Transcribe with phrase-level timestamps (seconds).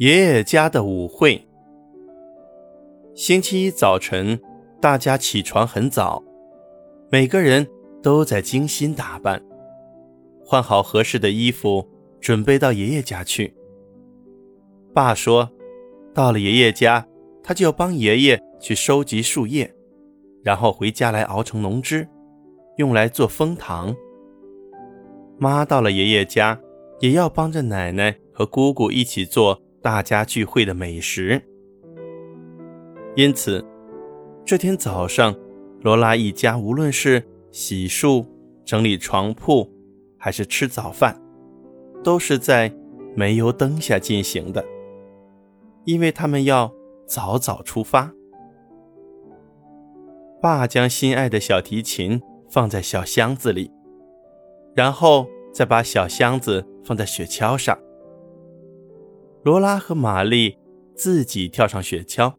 [0.00, 1.46] 爷爷家的舞会。
[3.14, 4.40] 星期一早晨，
[4.80, 6.24] 大家起床很早，
[7.10, 7.68] 每个人
[8.02, 9.42] 都在精心打扮，
[10.42, 11.86] 换好合适的衣服，
[12.18, 13.54] 准备到爷爷家去。
[14.94, 15.50] 爸说，
[16.14, 17.06] 到了爷爷家，
[17.42, 19.70] 他就要帮爷爷去收集树叶，
[20.42, 22.08] 然后回家来熬成浓汁，
[22.78, 23.94] 用来做蜂糖。
[25.36, 26.58] 妈到了爷爷家，
[27.00, 29.60] 也要帮着奶奶和姑姑一起做。
[29.82, 31.40] 大家聚会的美食，
[33.16, 33.64] 因此
[34.44, 35.34] 这天早上，
[35.80, 38.26] 罗拉一家无论是洗漱、
[38.62, 39.70] 整理床铺，
[40.18, 41.18] 还是吃早饭，
[42.04, 42.70] 都是在
[43.16, 44.62] 煤油灯下进行的，
[45.84, 46.70] 因为他们要
[47.06, 48.12] 早早出发。
[50.42, 52.20] 爸将心爱的小提琴
[52.50, 53.72] 放在小箱子里，
[54.74, 57.78] 然后再把小箱子放在雪橇上。
[59.42, 60.54] 罗拉和玛丽
[60.94, 62.30] 自己跳上雪橇，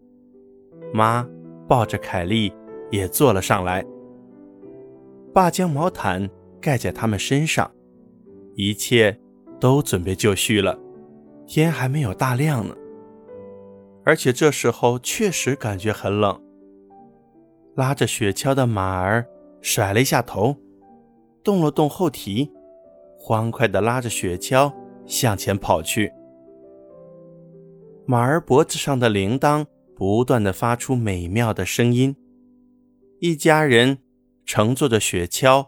[0.94, 1.28] 妈
[1.68, 2.54] 抱着凯莉
[2.92, 3.84] 也坐了上来。
[5.34, 6.30] 爸将毛毯
[6.62, 7.72] 盖在他们身上，
[8.54, 9.20] 一切
[9.60, 10.78] 都准备就绪了。
[11.48, 12.76] 天还没有大亮呢，
[14.06, 16.40] 而且这时候确实感觉很冷。
[17.76, 19.26] 拉着雪橇的马儿
[19.60, 20.56] 甩了一下头，
[21.44, 22.52] 动了动后蹄，
[23.18, 24.72] 欢快地拉着雪橇
[25.08, 26.14] 向前跑去。
[28.12, 32.14] 马儿脖子上的铃铛不断的发出美妙的声音。
[33.22, 34.00] 一家人
[34.46, 35.68] 乘坐着雪橇，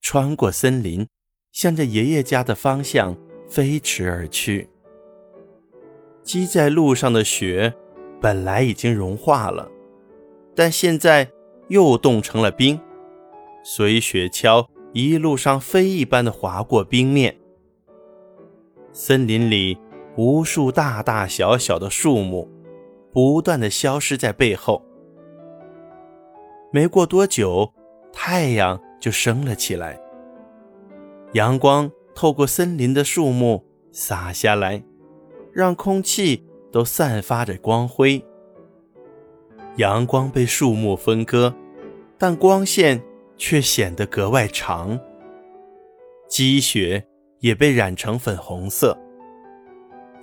[0.00, 1.06] 穿过森林，
[1.52, 3.14] 向着爷爷家的方向
[3.46, 4.70] 飞驰而去。
[6.22, 7.74] 积在路上的雪
[8.22, 9.70] 本来已经融化了，
[10.56, 11.30] 但现在
[11.68, 12.80] 又冻成了冰，
[13.62, 17.36] 所以雪橇一路上飞一般的划过冰面。
[18.94, 19.76] 森林里。
[20.16, 22.48] 无数大大小小的树木，
[23.12, 24.82] 不断的消失在背后。
[26.70, 27.72] 没过多久，
[28.12, 29.98] 太阳就升了起来。
[31.32, 34.82] 阳光透过森林的树木洒下来，
[35.52, 38.22] 让空气都散发着光辉。
[39.76, 41.54] 阳光被树木分割，
[42.18, 43.02] 但光线
[43.38, 45.00] 却显得格外长。
[46.28, 47.06] 积雪
[47.40, 48.98] 也被染成粉红色。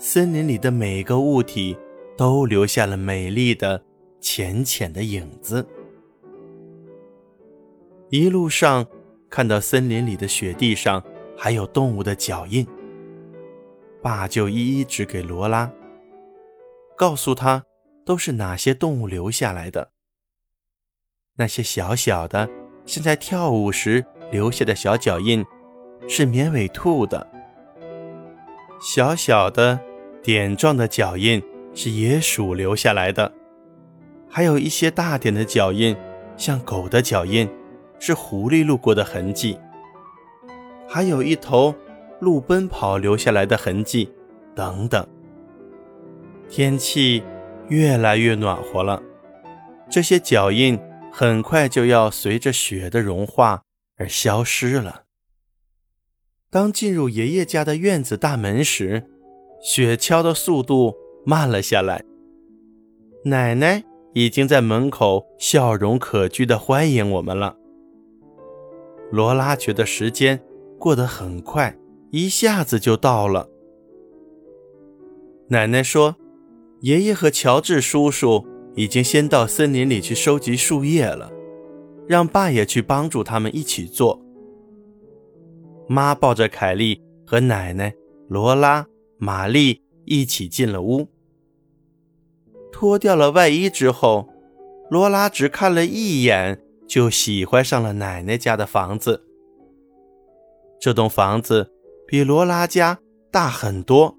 [0.02, 1.78] 森林里的每个物体
[2.18, 3.84] 都留下了美丽的
[4.22, 5.68] 浅浅的影子。
[8.10, 8.88] 一路上
[9.30, 11.04] 看到森林里的雪地上
[11.38, 12.66] 还有动物的脚印，
[14.02, 15.70] 爸就一一指给罗拉，
[16.96, 17.66] 告诉他
[18.06, 19.92] 都是哪些动物留下来的。
[21.36, 22.50] 那些小小的，
[22.86, 25.46] 像在跳舞时留下的小脚印，
[26.08, 27.30] 是绵尾兔的。
[28.80, 29.78] 小小的。
[30.22, 31.42] 点状的脚印
[31.74, 33.32] 是野鼠留下来的，
[34.30, 35.96] 还有一些大点的脚印，
[36.36, 37.50] 像狗的脚印，
[38.00, 39.58] 是狐狸路过的痕迹。
[40.88, 41.74] 还有一头
[42.20, 44.12] 鹿奔跑留下来的痕迹，
[44.56, 45.08] 等等。
[46.50, 47.24] 天气
[47.68, 49.02] 越来越暖和了，
[49.90, 50.78] 这些脚印
[51.12, 53.62] 很快就要随着雪的融化
[53.98, 55.04] 而消失了。
[56.50, 59.06] 当进入爷爷家的院子大门时，
[59.62, 62.04] 雪橇的速度慢了下来。
[63.26, 63.84] 奶奶
[64.14, 67.58] 已经在门口笑容可掬地欢迎我们了。
[69.12, 70.40] 罗拉觉得时间
[70.78, 71.78] 过得很快，
[72.12, 73.50] 一下子就到了。
[75.48, 76.16] 奶奶说
[76.82, 81.32] ：“爷爷和乔治叔叔已经先到森林里去收集树叶了，
[82.08, 84.22] 让爸也去帮助他们一起做。”
[85.90, 87.94] 妈抱着凯莉和奶奶
[88.28, 88.86] 罗拉。
[89.22, 91.10] 玛丽一起进了屋，
[92.72, 94.30] 脱掉了外衣之后，
[94.90, 99.26] 罗拉只看了一眼就喜欢上了奶奶家的房子。
[100.80, 101.74] 这栋房子
[102.08, 104.16] 比罗拉家大很多，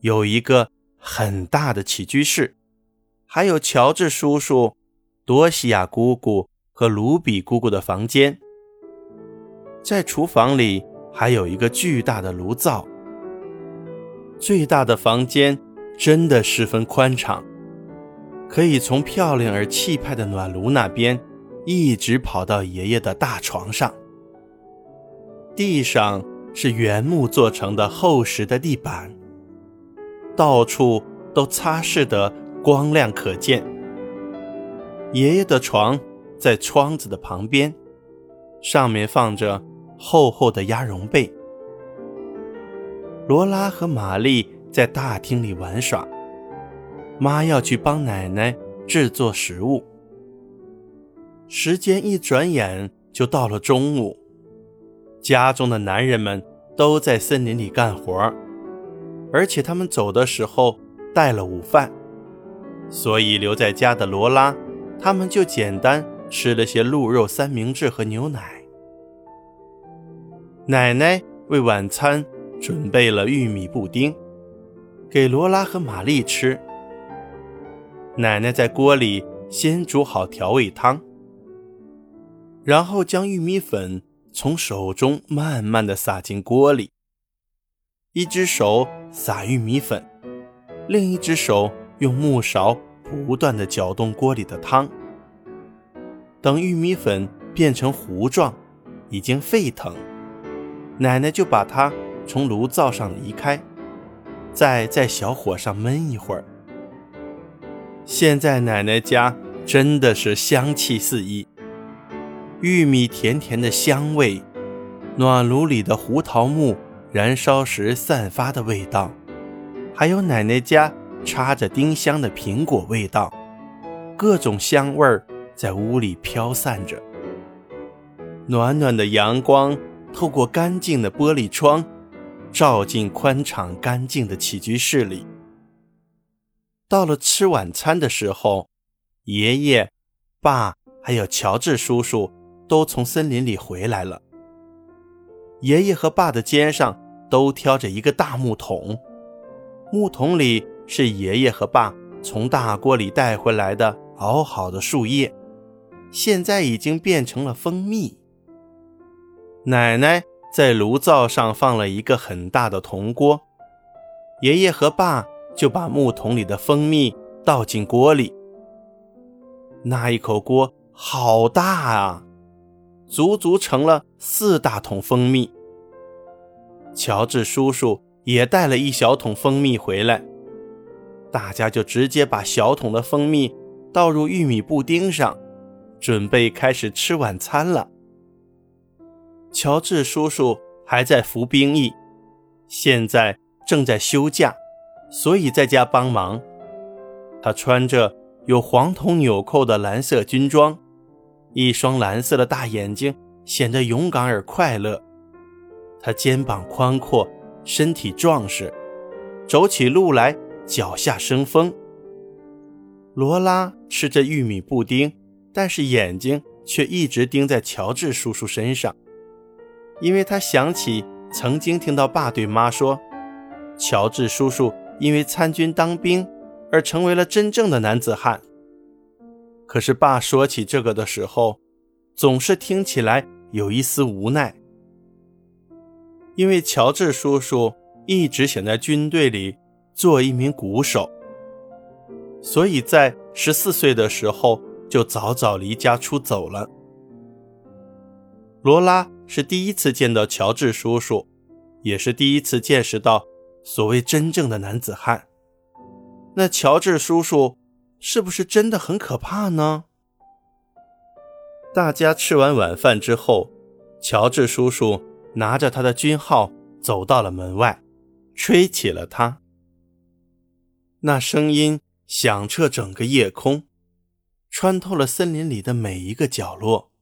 [0.00, 2.56] 有一个很大的起居室，
[3.26, 4.74] 还有乔治叔叔、
[5.26, 8.40] 多西亚姑姑和卢比姑姑的房间。
[9.82, 10.82] 在厨房里
[11.12, 12.87] 还有一个巨大的炉灶。
[14.38, 15.58] 最大的房间
[15.98, 17.44] 真的十分宽敞，
[18.48, 21.18] 可以从漂亮而气派的暖炉那边
[21.66, 23.92] 一直跑到爷爷的大床上。
[25.56, 26.24] 地上
[26.54, 29.12] 是原木做成的厚实的地板，
[30.36, 31.02] 到处
[31.34, 32.32] 都擦拭得
[32.62, 33.64] 光亮可见。
[35.12, 35.98] 爷爷的床
[36.38, 37.74] 在窗子的旁边，
[38.62, 39.60] 上面放着
[39.98, 41.32] 厚厚的鸭绒被。
[43.28, 46.08] 罗拉和玛丽在大厅里玩耍，
[47.18, 49.84] 妈要去帮奶奶制作食物。
[51.46, 54.16] 时间一转眼就到了中午，
[55.20, 56.42] 家中的男人们
[56.74, 58.32] 都在森林里干活，
[59.30, 60.78] 而且他们走的时候
[61.14, 61.92] 带了午饭，
[62.88, 64.56] 所以留在家的罗拉
[64.98, 68.62] 他们就简单吃了些鹿肉三明治和牛奶。
[70.64, 72.24] 奶奶为晚餐
[72.60, 74.14] 准备了玉米布丁，
[75.10, 76.58] 给罗拉和玛丽吃。
[78.16, 81.00] 奶奶在锅里先煮好调味汤。
[82.64, 84.02] 然后将玉米粉
[84.32, 86.90] 从手中慢慢的撒进锅里，
[88.12, 90.04] 一只手撒玉米粉，
[90.86, 94.86] 另一只手用木勺不断的搅动锅里的汤。
[96.42, 98.54] 等玉米粉变成糊状，
[99.08, 99.94] 已经沸腾，
[100.98, 101.90] 奶奶就把它
[102.28, 103.58] 从炉灶上移开，
[104.52, 106.44] 再在小火上焖一会儿。
[108.04, 109.34] 现在奶奶家
[109.64, 111.46] 真的是香气四溢。
[112.60, 114.42] 玉米甜甜的香味，
[115.16, 116.76] 暖炉里的胡桃木
[117.10, 119.10] 燃烧时散发的味道，
[119.94, 120.92] 还有奶奶家
[121.24, 123.32] 插着丁香的苹果味道，
[124.18, 125.24] 各种香味儿
[125.54, 127.00] 在屋里飘散着。
[128.46, 129.76] 暖暖的阳光
[130.12, 131.84] 透过干净的玻璃窗，
[132.52, 135.26] 照进宽敞干净的起居室里。
[136.88, 138.68] 到了吃晚餐的时候，
[139.24, 139.92] 爷爷、
[140.40, 142.32] 爸还有乔治叔叔。
[142.68, 144.20] 都从森林里回来了。
[145.62, 147.00] 爷爷和爸的肩上
[147.30, 148.98] 都挑着一个大木桶，
[149.90, 155.34] 木桶里是爷爷和爸从大锅里带回来的熬好的树叶，
[156.10, 158.18] 现在已经变成了蜂蜜。
[159.64, 163.40] 奶奶在炉灶上放了一个很大的铜锅，
[164.40, 167.14] 爷爷和爸就把木桶里的蜂蜜
[167.44, 168.34] 倒进锅里。
[169.84, 172.24] 那一口锅好大啊！
[173.06, 175.50] 足足盛了四大桶蜂蜜。
[176.94, 180.22] 乔治叔叔也带了一小桶蜂蜜回来，
[181.30, 183.54] 大家就直接把小桶的蜂蜜
[183.92, 185.38] 倒入玉米布丁上，
[186.00, 187.88] 准备开始吃晚餐了。
[189.60, 190.56] 乔治叔叔
[190.86, 191.92] 还在服兵役，
[192.68, 194.54] 现在正在休假，
[195.10, 196.40] 所以在家帮忙。
[197.42, 198.14] 他穿着
[198.46, 200.78] 有黄铜纽扣的蓝色军装。
[201.54, 203.12] 一双蓝色的大眼睛
[203.44, 205.02] 显得勇敢而快乐。
[206.00, 207.28] 他肩膀宽阔，
[207.64, 208.72] 身体壮实，
[209.48, 211.74] 走起路来脚下生风。
[213.12, 215.12] 罗拉吃着玉米布丁，
[215.52, 218.94] 但是眼睛却一直盯在乔治叔叔身上，
[220.00, 222.98] 因为他想起曾经听到爸对妈说，
[223.76, 226.26] 乔治叔叔因为参军当兵
[226.70, 228.40] 而成为了真正的男子汉。
[229.66, 231.58] 可是，爸说起这个的时候，
[232.14, 234.54] 总是听起来有一丝无奈，
[236.36, 237.74] 因为乔治叔叔
[238.06, 239.56] 一直想在军队里
[239.92, 241.10] 做一名鼓手，
[242.40, 246.68] 所以在十四岁的时候就早早离家出走了。
[248.62, 251.28] 罗拉是第一次见到乔治叔叔，
[251.84, 253.24] 也是第一次见识到
[253.62, 255.28] 所谓真正的男子汉。
[256.34, 257.56] 那乔治叔叔。
[258.00, 259.86] 是不是真的很可怕呢？
[261.74, 263.50] 大家吃完晚饭之后，
[264.00, 265.02] 乔治叔叔
[265.34, 267.82] 拿着他的军号走到了门外，
[268.36, 269.40] 吹起了它。
[271.00, 273.64] 那声音响彻整个夜空，
[274.48, 276.92] 穿透了森林里的每一个角落。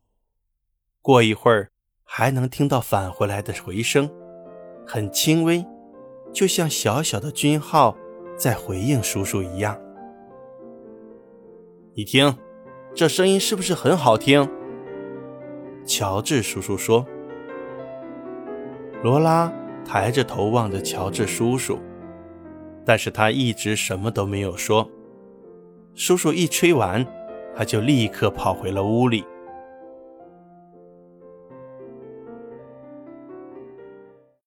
[1.03, 1.71] 过一会儿，
[2.09, 4.09] 还能听到返回来的回声，
[4.87, 5.63] 很轻微，
[6.33, 7.95] 就像小小的军号
[8.39, 9.77] 在回应叔叔一样。
[11.95, 12.35] 你听，
[12.95, 14.49] 这声音是不是很好听？
[15.85, 17.05] 乔治叔叔说。
[19.03, 19.53] 罗拉
[19.85, 21.79] 抬着头望着乔治叔叔，
[22.85, 24.89] 但是他一直什么都没有说。
[25.95, 27.05] 叔叔一吹完，
[27.55, 29.25] 他就立刻跑回了屋里。